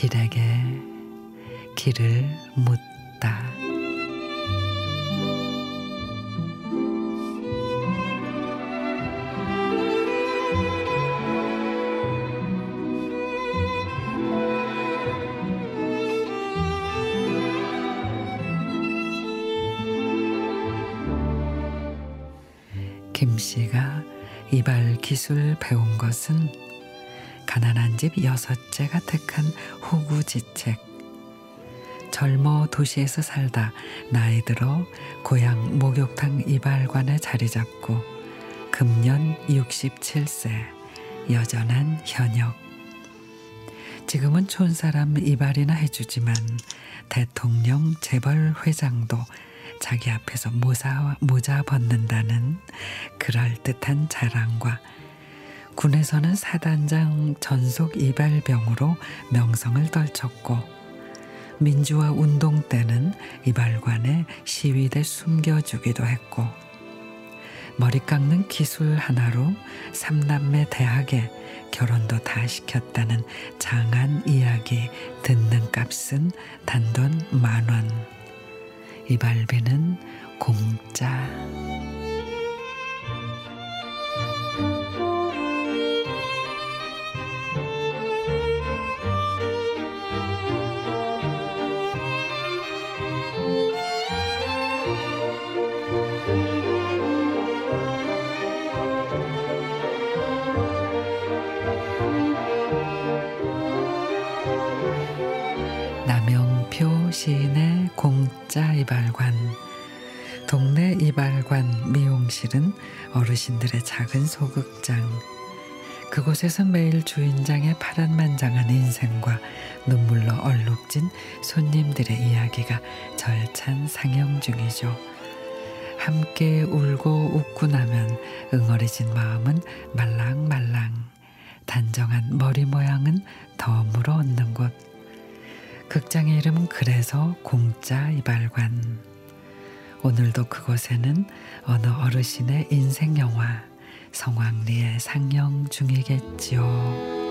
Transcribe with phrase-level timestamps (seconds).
[0.00, 0.40] 길에게
[1.76, 3.44] 길을 묻다.
[23.12, 24.02] 김 씨가
[24.50, 26.69] 이발 기술 배운 것은
[27.50, 29.44] 가난한 집 여섯째가 택한
[29.82, 30.78] 호구지책.
[32.12, 33.72] 젊어 도시에서 살다
[34.12, 34.86] 나이 들어
[35.24, 38.00] 고향 목욕탕 이발관에 자리 잡고
[38.70, 40.48] 금년 67세
[41.32, 42.54] 여전한 현역.
[44.06, 46.36] 지금은 촌사람 이발이나 해주지만
[47.08, 49.18] 대통령 재벌 회장도
[49.80, 52.58] 자기 앞에서 모자, 모자 벗는다는
[53.18, 54.78] 그럴듯한 자랑과
[55.74, 58.96] 군에서는 사단장 전속 이발병으로
[59.32, 60.58] 명성을 떨쳤고
[61.58, 63.12] 민주화 운동 때는
[63.44, 66.46] 이발관에 시위대 숨겨주기도 했고
[67.76, 69.54] 머리 깎는 기술 하나로
[69.92, 71.30] 삼남매 대학에
[71.70, 73.22] 결혼도 다 시켰다는
[73.58, 74.90] 장한 이야기
[75.22, 76.30] 듣는 값은
[76.66, 77.90] 단돈 만 원.
[79.08, 79.98] 이발비는
[80.38, 81.26] 공짜.
[107.10, 109.34] 시인의 공짜 이발관.
[110.48, 112.72] 동네 이발관 미용실은
[113.12, 115.08] 어르신들의 작은 소극장.
[116.10, 119.38] 그곳에서 매일 주인장의 파란만장한 인생과
[119.86, 121.08] 눈물로 얼룩진
[121.42, 122.80] 손님들의 이야기가
[123.16, 124.94] 절찬 상영 중이죠.
[125.98, 128.18] 함께 울고 웃고 나면
[128.52, 129.60] 응어리진 마음은
[129.94, 131.10] 말랑말랑.
[131.66, 133.24] 단정한 머리 모양은
[133.56, 134.89] 덤으로 얻는 곳
[135.90, 139.00] 극장의 이름은 그래서 공짜 이발관.
[140.04, 141.26] 오늘도 그곳에는
[141.66, 143.64] 어느 어르신의 인생 영화
[144.12, 147.29] 성황리에 상영 중이겠지요.